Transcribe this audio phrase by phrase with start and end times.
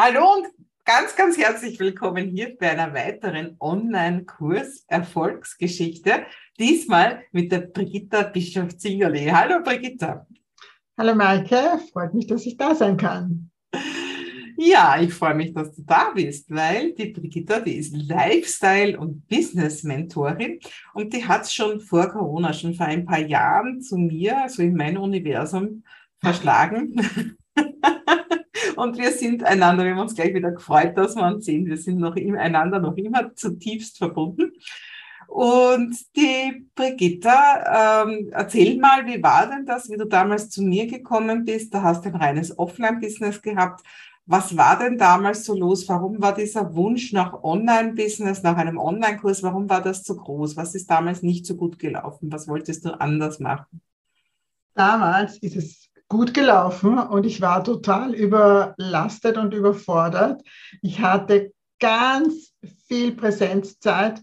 [0.00, 0.46] Hallo und
[0.84, 6.24] ganz, ganz herzlich willkommen hier bei einer weiteren Online-Kurs Erfolgsgeschichte.
[6.56, 9.26] Diesmal mit der Brigitta Bischof-Zingerli.
[9.26, 10.24] Hallo Brigitta.
[10.96, 13.50] Hallo Maike, freut mich, dass ich da sein kann.
[14.56, 19.26] Ja, ich freue mich, dass du da bist, weil die Brigitta, die ist Lifestyle- und
[19.26, 20.60] Business-Mentorin
[20.94, 24.76] und die hat schon vor Corona, schon vor ein paar Jahren zu mir, so in
[24.76, 25.82] mein Universum,
[26.20, 27.36] verschlagen.
[28.78, 31.66] Und wir sind einander, wir haben uns gleich wieder gefreut, dass wir uns sehen.
[31.66, 34.52] Wir sind noch einander noch immer zutiefst verbunden.
[35.26, 40.86] Und die Brigitta, ähm, erzähl mal, wie war denn das, wie du damals zu mir
[40.86, 41.74] gekommen bist?
[41.74, 43.84] Da hast du ein reines Offline-Business gehabt.
[44.26, 45.88] Was war denn damals so los?
[45.88, 50.56] Warum war dieser Wunsch nach Online-Business, nach einem Online-Kurs, warum war das so groß?
[50.56, 52.30] Was ist damals nicht so gut gelaufen?
[52.30, 53.80] Was wolltest du anders machen?
[54.74, 60.42] Damals ist es gut gelaufen und ich war total überlastet und überfordert.
[60.82, 62.54] Ich hatte ganz
[62.86, 64.20] viel Präsenzzeit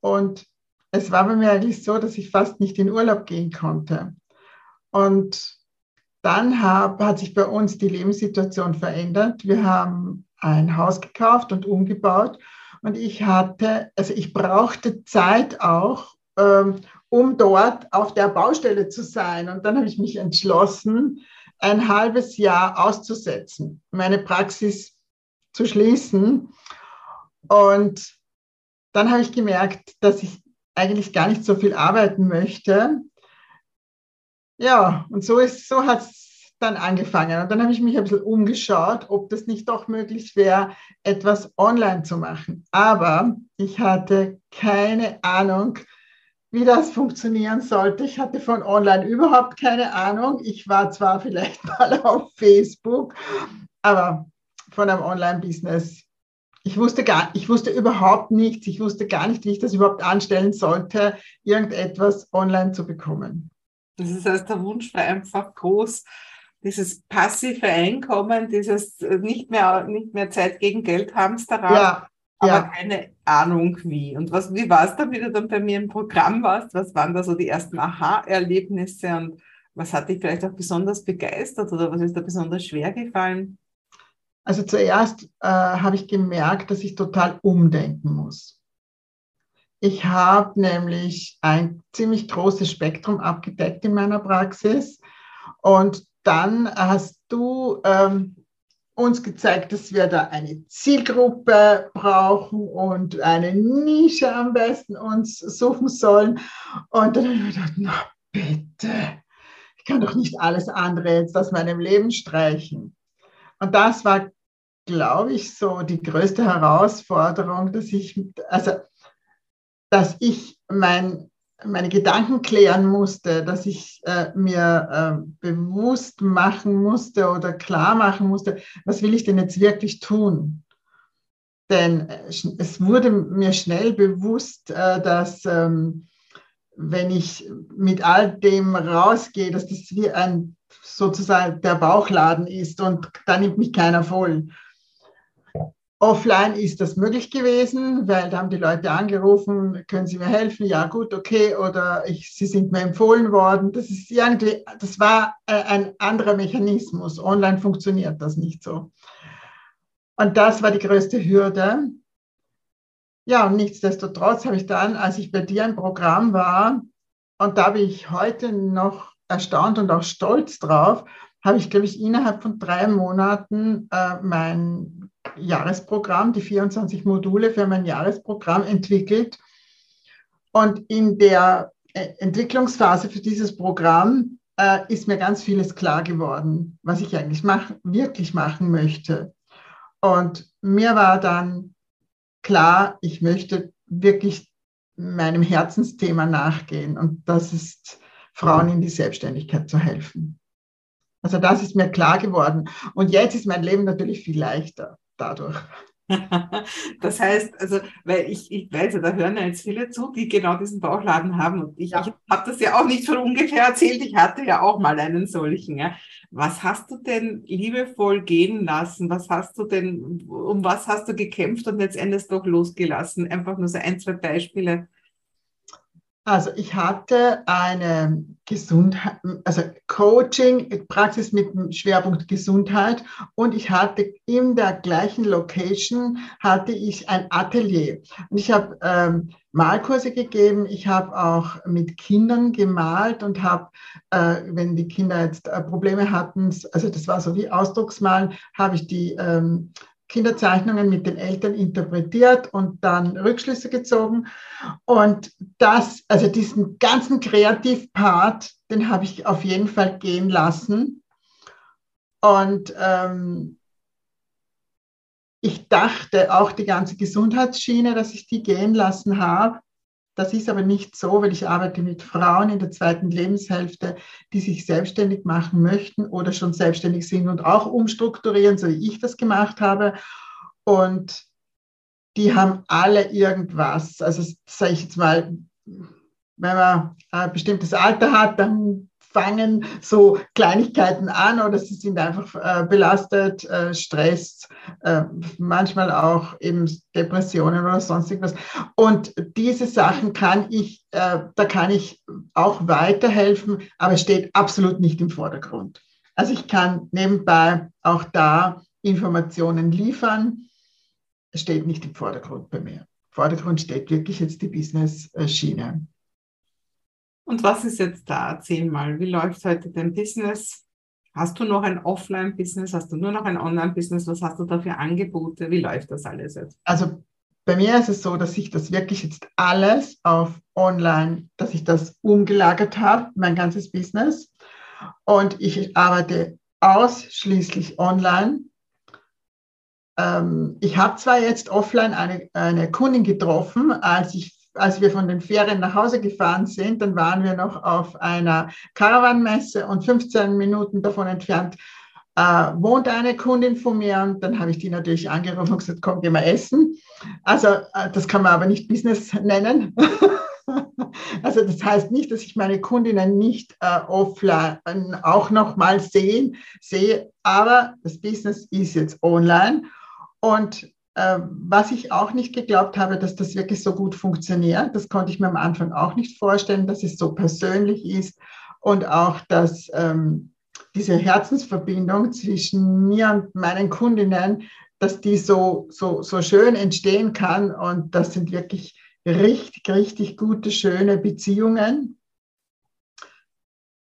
[0.00, 0.46] und
[0.90, 4.14] es war bei mir eigentlich so, dass ich fast nicht in Urlaub gehen konnte.
[4.90, 5.56] Und
[6.22, 9.46] dann hab, hat sich bei uns die Lebenssituation verändert.
[9.46, 12.38] Wir haben ein Haus gekauft und umgebaut
[12.82, 16.76] und ich hatte, also ich brauchte Zeit auch, ähm,
[17.10, 19.48] um dort auf der Baustelle zu sein.
[19.48, 21.24] Und dann habe ich mich entschlossen,
[21.58, 24.96] ein halbes Jahr auszusetzen, meine Praxis
[25.52, 26.52] zu schließen.
[27.48, 28.14] Und
[28.92, 30.42] dann habe ich gemerkt, dass ich
[30.74, 33.00] eigentlich gar nicht so viel arbeiten möchte.
[34.58, 37.40] Ja, und so, so hat es dann angefangen.
[37.40, 40.70] Und dann habe ich mich ein bisschen umgeschaut, ob das nicht doch möglich wäre,
[41.02, 42.64] etwas online zu machen.
[42.70, 45.78] Aber ich hatte keine Ahnung,
[46.50, 48.04] wie das funktionieren sollte.
[48.04, 50.40] Ich hatte von online überhaupt keine Ahnung.
[50.42, 53.14] Ich war zwar vielleicht mal auf Facebook,
[53.82, 54.26] aber
[54.70, 56.04] von einem Online-Business.
[56.64, 58.66] Ich wusste gar, ich wusste überhaupt nichts.
[58.66, 63.50] Ich wusste gar nicht, wie ich das überhaupt anstellen sollte, irgendetwas online zu bekommen.
[63.96, 66.04] Das ist also der Wunsch war einfach groß,
[66.62, 71.72] dieses passive Einkommen, dieses nicht mehr, nicht mehr Zeit gegen Geld Hamsterrad.
[71.72, 72.08] Ja
[72.38, 72.62] aber ja.
[72.62, 74.16] keine Ahnung wie.
[74.16, 76.74] Und was, wie war es dann, wie du dann bei mir im Programm warst?
[76.74, 79.42] Was waren da so die ersten Aha-Erlebnisse und
[79.74, 83.58] was hat dich vielleicht auch besonders begeistert oder was ist da besonders schwer gefallen?
[84.44, 88.60] Also zuerst äh, habe ich gemerkt, dass ich total umdenken muss.
[89.80, 95.00] Ich habe nämlich ein ziemlich großes Spektrum abgedeckt in meiner Praxis
[95.62, 98.36] und dann hast du ähm,
[98.98, 105.88] uns gezeigt, dass wir da eine Zielgruppe brauchen und eine Nische am besten uns suchen
[105.88, 106.40] sollen.
[106.90, 107.92] Und dann habe ich mir gedacht, na
[108.32, 109.22] bitte,
[109.76, 112.96] ich kann doch nicht alles andere jetzt aus meinem Leben streichen.
[113.60, 114.30] Und das war,
[114.84, 118.80] glaube ich, so die größte Herausforderung, dass ich, also,
[119.90, 121.30] dass ich mein
[121.64, 128.28] meine Gedanken klären musste, dass ich äh, mir äh, bewusst machen musste oder klar machen
[128.28, 130.62] musste, was will ich denn jetzt wirklich tun?
[131.70, 136.06] Denn äh, es wurde mir schnell bewusst, äh, dass ähm,
[136.76, 143.10] wenn ich mit all dem rausgehe, dass das wie ein sozusagen der Bauchladen ist und
[143.26, 144.48] da nimmt mich keiner voll.
[146.00, 150.64] Offline ist das möglich gewesen, weil da haben die Leute angerufen, können Sie mir helfen?
[150.64, 151.56] Ja, gut, okay.
[151.56, 153.72] Oder ich, Sie sind mir empfohlen worden.
[153.72, 157.18] Das ist irgendwie, das war äh, ein anderer Mechanismus.
[157.18, 158.92] Online funktioniert das nicht so.
[160.16, 161.90] Und das war die größte Hürde.
[163.26, 166.82] Ja, und nichtsdestotrotz habe ich dann, als ich bei dir im Programm war,
[167.40, 171.04] und da bin ich heute noch erstaunt und auch stolz drauf,
[171.44, 175.10] habe ich, glaube ich, innerhalb von drei Monaten äh, mein
[175.40, 179.38] Jahresprogramm, die 24 Module für mein Jahresprogramm entwickelt.
[180.52, 186.78] Und in der äh, Entwicklungsphase für dieses Programm äh, ist mir ganz vieles klar geworden,
[186.82, 189.34] was ich eigentlich mach, wirklich machen möchte.
[190.00, 191.74] Und mir war dann
[192.42, 194.52] klar, ich möchte wirklich
[194.96, 196.98] meinem Herzensthema nachgehen.
[196.98, 198.00] Und das ist,
[198.32, 200.38] Frauen in die Selbstständigkeit zu helfen.
[201.22, 202.68] Also das ist mir klar geworden.
[202.94, 205.56] Und jetzt ist mein Leben natürlich viel leichter dadurch.
[207.00, 210.28] Das heißt, also, weil ich, ich weiß ja, da hören ja jetzt viele zu, die
[210.28, 211.62] genau diesen Bauchladen haben.
[211.62, 212.00] Und ich, ja.
[212.00, 214.02] ich habe das ja auch nicht von ungefähr erzählt.
[214.02, 215.78] Ich hatte ja auch mal einen solchen.
[215.78, 215.96] Ja.
[216.30, 219.10] Was hast du denn liebevoll gehen lassen?
[219.10, 223.30] Was hast du denn, um was hast du gekämpft und letztendlich doch losgelassen?
[223.30, 224.88] Einfach nur so ein, zwei Beispiele.
[226.24, 233.02] Also ich hatte eine Gesundheit, also Coaching, Praxis mit dem Schwerpunkt Gesundheit
[233.34, 239.30] und ich hatte in der gleichen Location hatte ich ein Atelier und ich habe ähm,
[239.52, 240.66] Malkurse gegeben.
[240.66, 243.68] Ich habe auch mit Kindern gemalt und habe,
[244.10, 248.76] äh, wenn die Kinder jetzt äh, Probleme hatten, also das war so wie Ausdrucksmalen, habe
[248.76, 249.72] ich die ähm,
[250.08, 254.26] Kinderzeichnungen mit den Eltern interpretiert und dann Rückschlüsse gezogen.
[254.84, 261.02] Und das, also diesen ganzen Kreativpart, den habe ich auf jeden Fall gehen lassen.
[262.20, 263.58] Und ähm,
[265.40, 269.60] ich dachte auch die ganze Gesundheitsschiene, dass ich die gehen lassen habe.
[270.18, 273.94] Das ist aber nicht so, weil ich arbeite mit Frauen in der zweiten Lebenshälfte,
[274.32, 278.98] die sich selbstständig machen möchten oder schon selbstständig sind und auch umstrukturieren, so wie ich
[278.98, 279.94] das gemacht habe.
[280.64, 281.22] Und
[282.16, 284.00] die haben alle irgendwas.
[284.00, 288.87] Also sage ich jetzt mal, wenn man ein bestimmtes Alter hat, dann
[289.18, 294.48] fangen so Kleinigkeiten an oder sie sind einfach äh, belastet, äh, Stress,
[294.82, 295.02] äh,
[295.38, 298.34] manchmal auch eben Depressionen oder sonst irgendwas.
[298.76, 302.02] Und diese Sachen kann ich, äh, da kann ich
[302.34, 305.80] auch weiterhelfen, aber es steht absolut nicht im Vordergrund.
[306.14, 310.48] Also ich kann nebenbei auch da Informationen liefern.
[311.32, 312.86] Es steht nicht im Vordergrund bei mir.
[313.10, 315.86] Vordergrund steht wirklich jetzt die Business-Schiene.
[317.28, 318.32] Und was ist jetzt da?
[318.32, 320.64] Erzähl mal, wie läuft heute dein Business?
[321.12, 322.72] Hast du noch ein Offline-Business?
[322.72, 324.06] Hast du nur noch ein Online-Business?
[324.06, 325.50] Was hast du da für Angebote?
[325.50, 326.58] Wie läuft das alles jetzt?
[326.64, 327.04] Also
[327.44, 331.64] bei mir ist es so, dass ich das wirklich jetzt alles auf Online, dass ich
[331.64, 334.32] das umgelagert habe, mein ganzes Business.
[335.04, 338.40] Und ich arbeite ausschließlich online.
[339.98, 345.08] Ähm, ich habe zwar jetzt offline eine, eine Kundin getroffen, als ich als wir von
[345.08, 350.36] den Ferien nach Hause gefahren sind, dann waren wir noch auf einer Caravan-Messe und 15
[350.36, 351.56] Minuten davon entfernt
[352.18, 355.82] äh, wohnt eine Kundin von mir und dann habe ich die natürlich angerufen und gesagt,
[355.82, 356.76] komm, gehen wir essen.
[357.22, 359.72] Also äh, das kann man aber nicht Business nennen.
[361.22, 366.34] also das heißt nicht, dass ich meine Kundinnen nicht äh, offline auch noch mal sehen,
[366.60, 369.62] sehe, aber das Business ist jetzt online
[370.20, 374.74] und was ich auch nicht geglaubt habe, dass das wirklich so gut funktioniert.
[374.74, 378.18] Das konnte ich mir am Anfang auch nicht vorstellen, dass es so persönlich ist
[378.60, 380.32] und auch, dass ähm,
[380.74, 384.42] diese Herzensverbindung zwischen mir und meinen Kundinnen,
[384.78, 387.52] dass die so, so, so schön entstehen kann.
[387.52, 391.98] Und das sind wirklich richtig, richtig gute, schöne Beziehungen.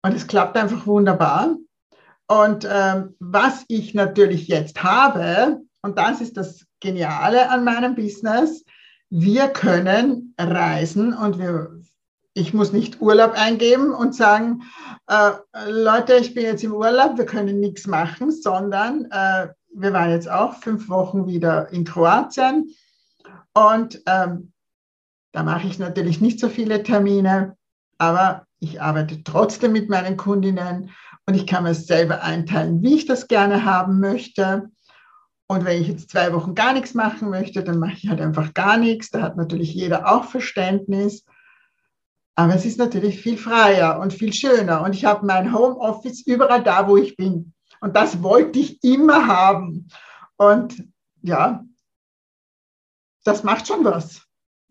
[0.02, 1.56] Und es klappt einfach wunderbar.
[2.28, 8.64] Und ähm, was ich natürlich jetzt habe, und das ist das Geniale an meinem Business,
[9.10, 11.80] wir können reisen und wir,
[12.34, 14.62] ich muss nicht Urlaub eingeben und sagen,
[15.06, 15.30] äh,
[15.68, 20.30] Leute, ich bin jetzt im Urlaub, wir können nichts machen, sondern äh, wir waren jetzt
[20.30, 22.70] auch fünf Wochen wieder in Kroatien
[23.54, 24.52] und ähm,
[25.32, 27.56] da mache ich natürlich nicht so viele Termine,
[27.98, 30.90] aber ich arbeite trotzdem mit meinen Kundinnen
[31.26, 34.70] und ich kann mir selber einteilen, wie ich das gerne haben möchte.
[35.50, 38.52] Und wenn ich jetzt zwei Wochen gar nichts machen möchte, dann mache ich halt einfach
[38.52, 39.10] gar nichts.
[39.10, 41.24] Da hat natürlich jeder auch Verständnis.
[42.34, 44.82] Aber es ist natürlich viel freier und viel schöner.
[44.82, 47.54] Und ich habe mein Homeoffice überall da, wo ich bin.
[47.80, 49.88] Und das wollte ich immer haben.
[50.36, 50.84] Und
[51.22, 51.64] ja,
[53.24, 54.22] das macht schon was.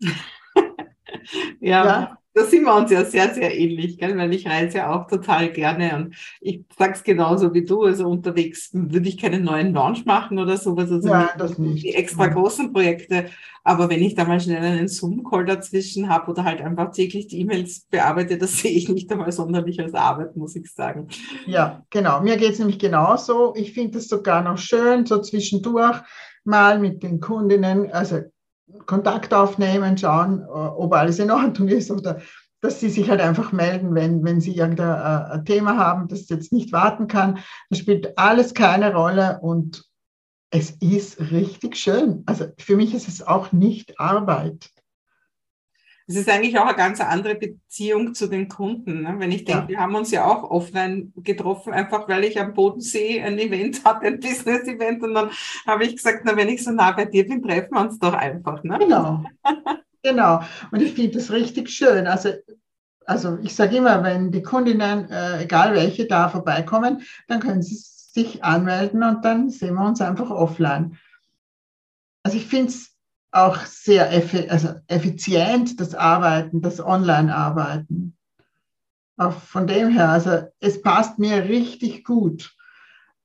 [1.60, 4.16] ja, ja, da sind wir uns ja sehr, sehr ähnlich, gell?
[4.16, 7.82] weil ich reise ja auch total gerne und ich sage es genauso wie du.
[7.82, 11.84] Also unterwegs würde ich keinen neuen Launch machen oder sowas, also ja, nicht.
[11.84, 13.26] die extra großen Projekte.
[13.64, 17.40] Aber wenn ich da mal schnell einen Zoom-Call dazwischen habe oder halt einfach täglich die
[17.40, 21.08] E-Mails bearbeite, das sehe ich nicht einmal sonderlich als Arbeit, muss ich sagen.
[21.46, 22.20] Ja, genau.
[22.22, 23.54] Mir geht es nämlich genauso.
[23.56, 25.98] Ich finde es sogar noch schön, so zwischendurch
[26.44, 28.22] mal mit den Kundinnen, also
[28.86, 32.20] Kontakt aufnehmen, schauen, äh, ob alles in Ordnung ist oder
[32.60, 36.52] dass sie sich halt einfach melden, wenn, wenn sie irgendein äh, Thema haben, das jetzt
[36.52, 37.38] nicht warten kann.
[37.70, 39.84] Das spielt alles keine Rolle und
[40.50, 42.22] es ist richtig schön.
[42.26, 44.70] Also für mich ist es auch nicht Arbeit
[46.08, 49.02] es ist eigentlich auch eine ganz andere Beziehung zu den Kunden.
[49.02, 49.14] Ne?
[49.18, 49.68] Wenn ich denke, ja.
[49.68, 54.06] wir haben uns ja auch offline getroffen, einfach weil ich am Bodensee ein Event hatte,
[54.06, 55.02] ein Business-Event.
[55.02, 55.30] Und dann
[55.66, 58.14] habe ich gesagt, na, wenn ich so nah bei dir bin, treffen wir uns doch
[58.14, 58.64] einfach.
[58.64, 58.78] Ne?
[58.78, 59.22] Genau.
[60.02, 60.40] genau.
[60.72, 62.06] Und ich finde das richtig schön.
[62.06, 62.30] Also
[63.04, 67.76] also ich sage immer, wenn die Kundinnen, äh, egal welche, da vorbeikommen, dann können sie
[67.76, 70.98] sich anmelden und dann sehen wir uns einfach offline.
[72.22, 72.97] Also ich finde es
[73.30, 78.16] auch sehr effi also effizient, das Arbeiten, das Online-Arbeiten.
[79.16, 82.54] Auch von dem her, also es passt mir richtig gut.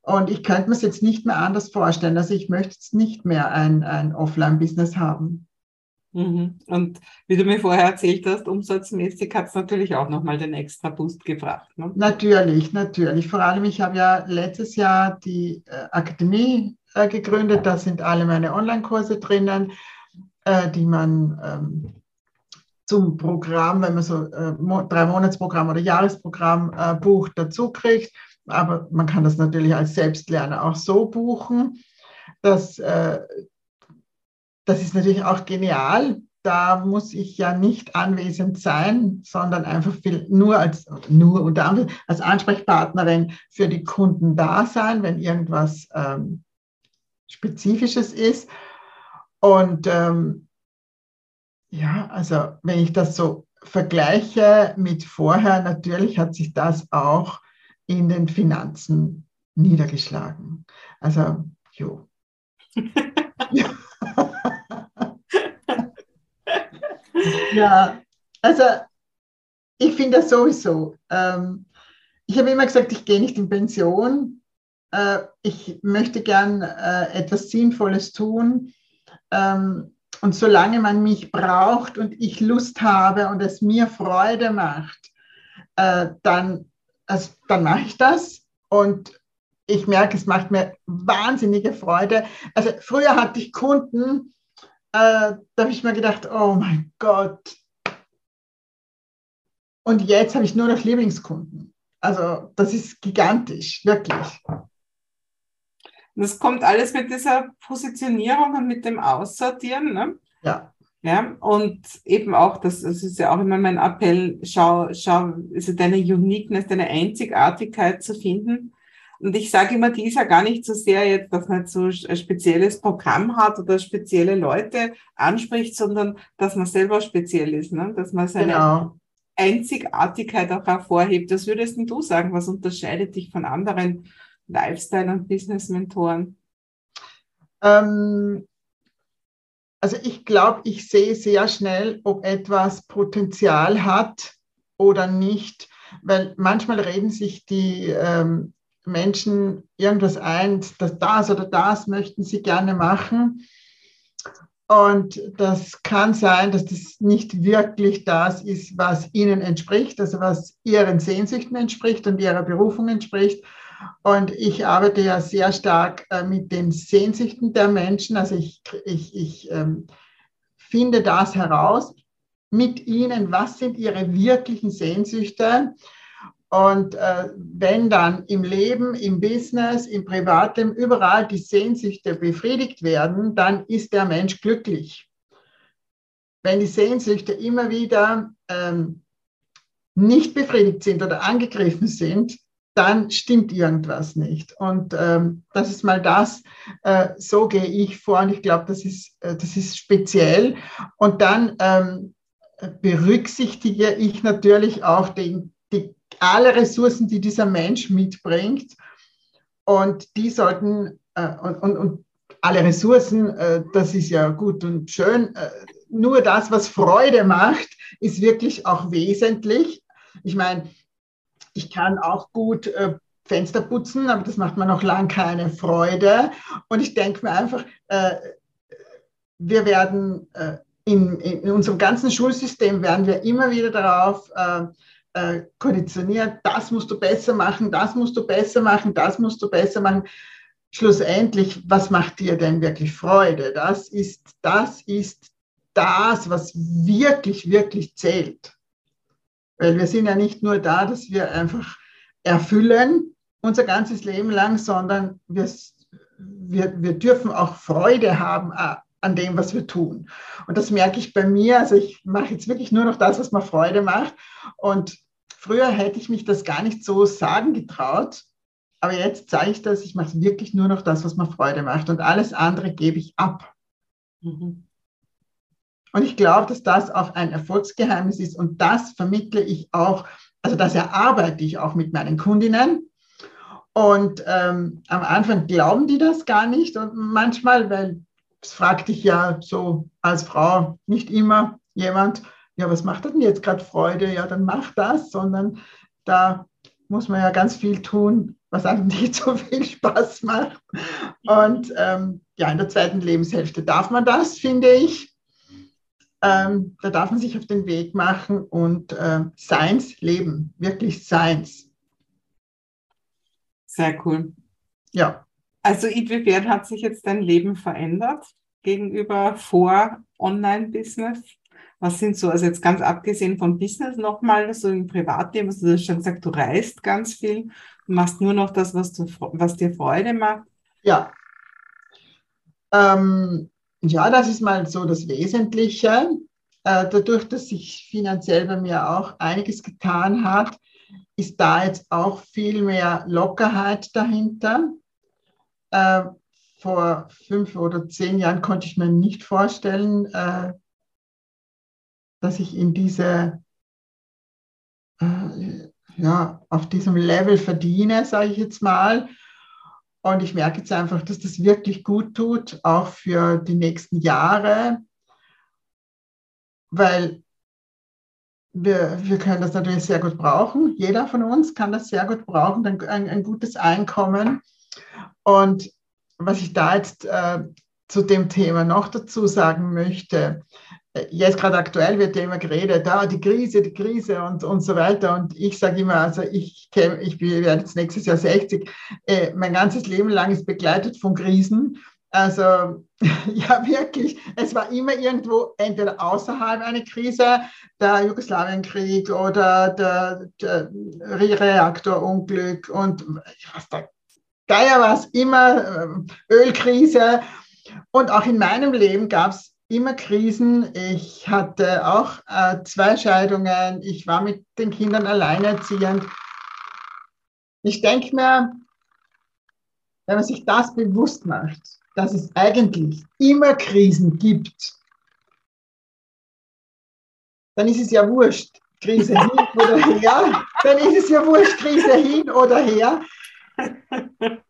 [0.01, 2.17] Und ich könnte mir es jetzt nicht mehr anders vorstellen.
[2.17, 5.47] Also ich möchte jetzt nicht mehr ein, ein Offline-Business haben.
[6.13, 6.59] Mhm.
[6.67, 10.89] Und wie du mir vorher erzählt hast, umsatzmäßig hat es natürlich auch nochmal den extra
[10.89, 11.69] Boost gebracht.
[11.77, 11.91] Ne?
[11.95, 13.27] Natürlich, natürlich.
[13.27, 17.65] Vor allem, ich habe ja letztes Jahr die äh, Akademie äh, gegründet.
[17.65, 19.71] Da sind alle meine Online-Kurse drinnen,
[20.45, 21.93] äh, die man ähm,
[22.85, 24.53] zum Programm, wenn man so äh,
[24.89, 28.11] drei Monatsprogramm oder Jahresprogramm äh, bucht, dazu kriegt
[28.47, 31.83] aber man kann das natürlich als Selbstlerner auch so buchen.
[32.41, 33.19] Das, äh,
[34.65, 36.21] das ist natürlich auch genial.
[36.43, 42.19] Da muss ich ja nicht anwesend sein, sondern einfach viel, nur als, nur unter als
[42.19, 46.43] Ansprechpartnerin für die Kunden da sein, wenn irgendwas ähm,
[47.27, 48.49] Spezifisches ist.
[49.43, 50.47] Und ähm,
[51.69, 57.41] ja, also wenn ich das so vergleiche mit vorher, natürlich hat sich das auch
[57.85, 60.65] in den Finanzen niedergeschlagen.
[61.01, 62.07] Also, jo.
[67.53, 68.01] ja,
[68.41, 68.63] also
[69.77, 70.95] ich finde das sowieso.
[71.09, 71.65] Ähm,
[72.27, 74.41] ich habe immer gesagt, ich gehe nicht in Pension.
[74.91, 78.73] Äh, ich möchte gern äh, etwas Sinnvolles tun.
[79.33, 85.11] Ähm, und solange man mich braucht und ich Lust habe und es mir Freude macht,
[85.75, 86.71] äh, dann
[87.07, 89.19] also dann mache ich das und
[89.65, 92.25] ich merke, es macht mir wahnsinnige Freude.
[92.53, 94.33] Also früher hatte ich Kunden,
[94.91, 97.55] äh, da habe ich mir gedacht, oh mein Gott.
[99.83, 101.73] Und jetzt habe ich nur noch Lieblingskunden.
[102.01, 104.41] Also das ist gigantisch, wirklich.
[106.15, 109.93] Das kommt alles mit dieser Positionierung und mit dem Aussortieren.
[109.93, 110.15] Ne?
[110.43, 110.73] Ja.
[111.05, 115.73] Ja, und eben auch, das, das ist ja auch immer mein Appell, schau, schau, also
[115.73, 118.71] deine Uniqueness, deine Einzigartigkeit zu finden.
[119.19, 121.85] Und ich sage immer, die ist ja gar nicht so sehr jetzt, dass man so
[121.85, 127.93] ein spezielles Programm hat oder spezielle Leute anspricht, sondern dass man selber speziell ist, ne?
[127.95, 128.95] dass man seine genau.
[129.35, 131.31] Einzigartigkeit auch hervorhebt.
[131.31, 132.31] Was würdest denn du sagen?
[132.31, 134.05] Was unterscheidet dich von anderen
[134.47, 136.37] Lifestyle- und Business-Mentoren?
[137.61, 138.47] Ähm,
[139.81, 144.33] also ich glaube, ich sehe sehr schnell, ob etwas Potenzial hat
[144.77, 145.69] oder nicht,
[146.01, 148.53] weil manchmal reden sich die ähm,
[148.85, 153.47] Menschen irgendwas ein, dass das oder das möchten sie gerne machen.
[154.67, 160.57] Und das kann sein, dass das nicht wirklich das ist, was ihnen entspricht, also was
[160.63, 163.43] ihren Sehnsüchten entspricht und ihrer Berufung entspricht.
[164.03, 168.17] Und ich arbeite ja sehr stark äh, mit den Sehnsüchten der Menschen.
[168.17, 169.87] Also ich, ich, ich ähm,
[170.57, 171.93] finde das heraus
[172.51, 175.73] mit ihnen, was sind ihre wirklichen Sehnsüchte.
[176.49, 183.33] Und äh, wenn dann im Leben, im Business, im Privatleben überall die Sehnsüchte befriedigt werden,
[183.33, 185.09] dann ist der Mensch glücklich.
[186.43, 189.01] Wenn die Sehnsüchte immer wieder ähm,
[189.95, 192.37] nicht befriedigt sind oder angegriffen sind,
[192.75, 194.53] dann stimmt irgendwas nicht.
[194.59, 196.43] Und ähm, das ist mal das,
[196.83, 200.55] äh, so gehe ich vor und ich glaube, das, ist, äh, das ist speziell.
[200.97, 202.15] Und dann ähm,
[202.81, 208.75] berücksichtige ich natürlich auch den, die, alle Ressourcen, die dieser Mensch mitbringt.
[209.65, 212.05] Und die sollten, äh, und, und, und,
[212.41, 215.33] alle Ressourcen, äh, das ist ja gut und schön.
[215.35, 215.49] Äh,
[215.89, 217.69] nur das, was Freude macht,
[218.01, 219.81] ist wirklich auch wesentlich.
[220.23, 220.69] Ich meine,
[221.53, 222.95] ich kann auch gut äh,
[223.25, 226.31] Fenster putzen, aber das macht mir noch lang keine Freude.
[226.67, 228.15] Und ich denke mir einfach, äh,
[229.39, 234.65] wir werden äh, in, in, unserem ganzen Schulsystem werden wir immer wieder darauf äh,
[235.13, 239.49] äh, konditioniert, das musst du besser machen, das musst du besser machen, das musst du
[239.49, 240.03] besser machen.
[240.71, 243.53] Schlussendlich, was macht dir denn wirklich Freude?
[243.53, 245.31] Das ist, das ist
[245.73, 248.57] das, was wirklich, wirklich zählt.
[249.63, 251.77] Weil wir sind ja nicht nur da, dass wir einfach
[252.23, 255.49] erfüllen unser ganzes Leben lang, sondern wir,
[256.17, 260.09] wir, wir dürfen auch Freude haben an dem, was wir tun.
[260.47, 261.59] Und das merke ich bei mir.
[261.59, 264.13] Also ich mache jetzt wirklich nur noch das, was mir Freude macht.
[264.57, 264.97] Und
[265.33, 268.21] früher hätte ich mich das gar nicht so sagen getraut.
[268.81, 271.89] Aber jetzt zeige ich das, ich mache wirklich nur noch das, was mir Freude macht.
[271.89, 273.53] Und alles andere gebe ich ab.
[274.19, 274.67] Mhm.
[275.93, 280.05] Und ich glaube, dass das auch ein Erfolgsgeheimnis ist und das vermittle ich auch,
[280.41, 282.89] also das erarbeite ich auch mit meinen Kundinnen.
[283.73, 288.01] Und ähm, am Anfang glauben die das gar nicht und manchmal, weil
[288.41, 292.23] das fragt dich ja so als Frau nicht immer jemand,
[292.55, 294.13] ja, was macht denn jetzt gerade Freude?
[294.13, 295.59] Ja, dann mach das, sondern
[296.05, 296.45] da
[296.87, 300.59] muss man ja ganz viel tun, was einem nicht so viel Spaß macht.
[301.25, 305.12] Und ähm, ja, in der zweiten Lebenshälfte darf man das, finde ich.
[306.23, 311.69] Ähm, da darf man sich auf den Weg machen und äh, Seins leben, wirklich Seins.
[313.65, 314.31] Sehr cool.
[314.93, 315.25] Ja.
[315.61, 318.25] Also inwiefern hat sich jetzt dein Leben verändert
[318.61, 321.19] gegenüber vor Online-Business?
[321.79, 325.73] Was sind so, also jetzt ganz abgesehen vom Business nochmal, so im Privatleben, also du
[325.73, 327.49] hast schon gesagt, du reist ganz viel,
[327.87, 330.47] machst nur noch das, was, du, was dir Freude macht.
[330.83, 331.11] Ja.
[332.71, 333.49] Ähm,
[333.85, 336.09] ja, das ist mal so das Wesentliche.
[336.63, 340.57] Äh, dadurch, dass sich finanziell bei mir auch einiges getan hat,
[341.17, 344.71] ist da jetzt auch viel mehr Lockerheit dahinter.
[345.71, 346.05] Äh,
[346.59, 350.53] vor fünf oder zehn Jahren konnte ich mir nicht vorstellen, äh,
[352.21, 353.43] dass ich in diese,
[355.97, 359.09] ja, auf diesem Level verdiene, sage ich jetzt mal.
[360.05, 364.79] Und ich merke jetzt einfach, dass das wirklich gut tut, auch für die nächsten Jahre,
[366.71, 367.23] weil
[368.51, 370.75] wir, wir können das natürlich sehr gut brauchen.
[370.77, 374.41] Jeder von uns kann das sehr gut brauchen, ein, ein, gutes Einkommen.
[375.23, 375.71] Und
[376.17, 377.45] was ich da jetzt äh,
[377.87, 380.41] zu dem Thema noch dazu sagen möchte,
[381.09, 384.75] jetzt gerade aktuell wird ja immer geredet, ah, die Krise, die Krise und, und so
[384.75, 385.15] weiter.
[385.15, 388.69] Und ich sage immer, also ich, ich werde jetzt nächstes Jahr 60.
[389.07, 391.77] Äh, mein ganzes Leben lang ist begleitet von Krisen.
[392.11, 392.43] Also
[393.33, 397.41] ja, wirklich, es war immer irgendwo entweder außerhalb eine Krise,
[397.81, 400.69] der Jugoslawienkrieg oder der, der
[401.01, 403.03] Reaktorunglück und
[403.55, 403.87] was da
[404.47, 407.21] Geier war es immer, äh, Ölkrise.
[407.91, 410.73] Und auch in meinem Leben gab es immer Krisen.
[410.75, 413.81] Ich hatte auch äh, zwei Scheidungen.
[413.81, 416.05] Ich war mit den Kindern alleinerziehend.
[417.63, 418.51] Ich denke mir,
[420.05, 421.61] wenn man sich das bewusst macht,
[421.95, 424.73] dass es eigentlich immer Krisen gibt,
[427.55, 430.45] dann ist es ja wurscht, Krise hin oder her.
[430.63, 433.01] Dann ist es ja wurscht, Krise hin oder her.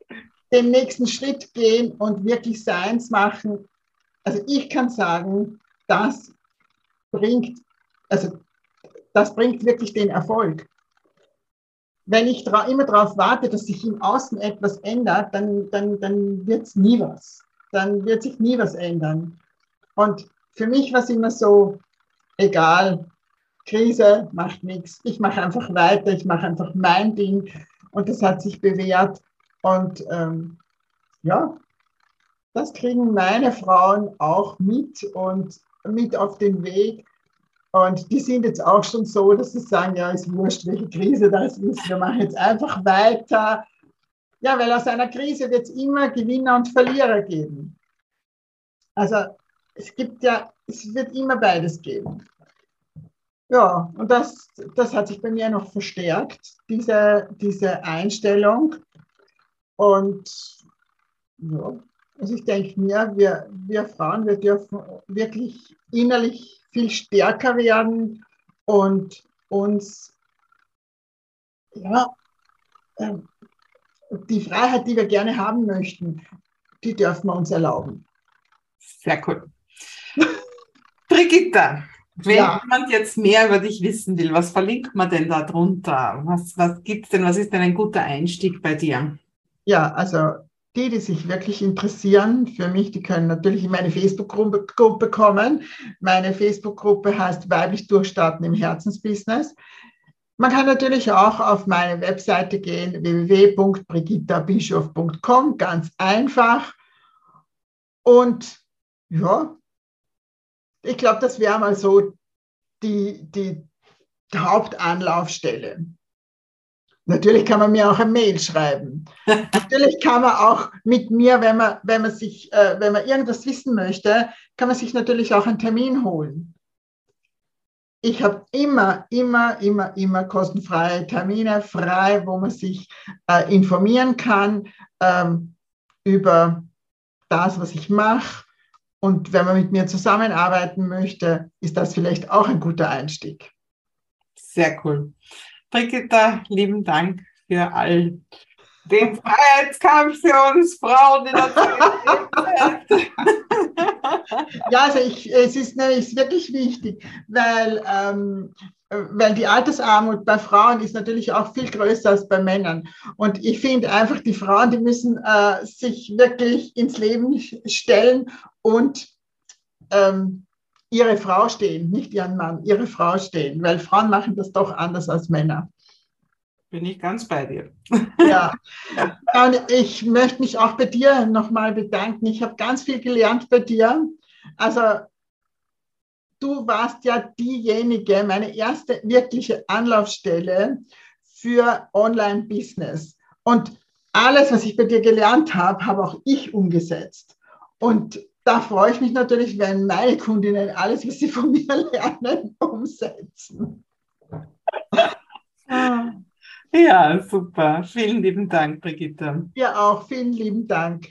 [0.52, 3.68] Den nächsten Schritt gehen und wirklich Seins machen
[4.24, 6.34] also ich kann sagen, das
[7.12, 7.60] bringt,
[8.10, 8.40] also
[9.14, 10.68] das bringt wirklich den Erfolg.
[12.06, 16.64] Wenn ich immer darauf warte, dass sich im Außen etwas ändert, dann, dann, dann wird
[16.64, 17.42] es nie was.
[17.72, 19.40] Dann wird sich nie was ändern.
[19.96, 21.80] Und für mich war es immer so,
[22.38, 23.06] egal,
[23.66, 25.00] Krise macht nichts.
[25.04, 27.50] Ich mache einfach weiter, ich mache einfach mein Ding.
[27.92, 29.22] Und das hat sich bewährt.
[29.62, 30.58] Und ähm,
[31.22, 31.56] ja,
[32.54, 37.06] das kriegen meine Frauen auch mit und mit auf den Weg.
[37.72, 41.32] Und die sind jetzt auch schon so, dass sie sagen, ja, ist wurscht, welche Krise
[41.32, 41.90] das ist.
[41.90, 43.66] Wir machen jetzt einfach weiter.
[44.42, 47.76] Ja, weil aus einer Krise wird es immer Gewinner und Verlierer geben.
[48.94, 49.26] Also
[49.74, 52.24] es gibt ja, es wird immer beides geben.
[53.50, 58.76] Ja, und das, das hat sich bei mir noch verstärkt, diese, diese Einstellung.
[59.76, 60.30] Und
[61.40, 61.80] ja,
[62.24, 68.24] also ich denke mir, wir, wir Frauen, wir dürfen wirklich innerlich viel stärker werden
[68.64, 70.14] und uns
[71.76, 72.08] ja,
[72.96, 73.16] äh,
[74.30, 76.26] die Freiheit, die wir gerne haben möchten,
[76.82, 78.06] die dürfen wir uns erlauben.
[78.80, 79.52] Sehr cool.
[81.10, 81.84] Brigitta,
[82.16, 82.62] wenn ja.
[82.64, 86.22] jemand jetzt mehr über dich wissen will, was verlinkt man denn da drunter?
[86.24, 87.26] Was, was gibt es denn?
[87.26, 89.18] Was ist denn ein guter Einstieg bei dir?
[89.66, 90.36] Ja, also
[90.76, 95.64] die, die sich wirklich interessieren für mich, die können natürlich in meine Facebook-Gruppe kommen.
[96.00, 99.56] Meine Facebook-Gruppe heißt Weiblich Durchstarten im Herzensbusiness.
[100.38, 106.74] Man kann natürlich auch auf meine Webseite gehen, www.brigittabischof.com, ganz einfach.
[108.02, 108.60] Und
[109.10, 109.56] ja,
[110.82, 112.14] ich glaube, das wäre mal so
[112.82, 113.64] die, die
[114.36, 115.86] Hauptanlaufstelle.
[117.06, 119.06] Natürlich kann man mir auch eine Mail schreiben.
[119.28, 123.46] Natürlich kann man auch mit mir, wenn man, wenn man sich, äh, wenn man irgendwas
[123.46, 126.54] wissen möchte, kann man sich natürlich auch einen Termin holen.
[128.02, 132.90] Ich habe immer, immer, immer, immer kostenfreie Termine frei, wo man sich
[133.30, 134.68] äh, informieren kann
[135.02, 135.56] ähm,
[136.04, 136.64] über
[137.30, 138.44] das, was ich mache.
[139.00, 143.52] Und wenn man mit mir zusammenarbeiten möchte, ist das vielleicht auch ein guter Einstieg.
[144.38, 145.14] Sehr cool.
[145.74, 148.20] Brigitta, lieben Dank für all
[148.86, 151.50] den Freiheitskampf für uns Frauen in der.
[154.70, 158.54] Ja, also ich, es ist, ist wirklich wichtig, weil, ähm,
[158.90, 162.88] weil die Altersarmut bei Frauen ist natürlich auch viel größer als bei Männern.
[163.18, 168.30] Und ich finde einfach, die Frauen, die müssen äh, sich wirklich ins Leben stellen
[168.62, 169.08] und
[169.90, 170.46] ähm,
[170.94, 175.10] ihre Frau stehen, nicht ihren Mann, ihre Frau stehen, weil Frauen machen das doch anders
[175.10, 175.70] als Männer.
[176.70, 177.72] Bin ich ganz bei dir.
[178.20, 178.54] Ja,
[179.46, 182.28] und ich möchte mich auch bei dir nochmal bedanken.
[182.28, 184.08] Ich habe ganz viel gelernt bei dir.
[184.58, 184.82] Also
[186.40, 190.80] du warst ja diejenige, meine erste wirkliche Anlaufstelle
[191.24, 193.18] für Online-Business.
[193.44, 193.72] Und
[194.12, 197.38] alles, was ich bei dir gelernt habe, habe auch ich umgesetzt.
[197.80, 202.56] Und da freue ich mich natürlich, wenn meine Kundinnen alles, was sie von mir lernen,
[202.60, 203.84] umsetzen.
[206.76, 207.84] Ja, super.
[207.84, 209.50] Vielen lieben Dank, Brigitte.
[209.56, 211.08] Ja, auch vielen lieben Dank.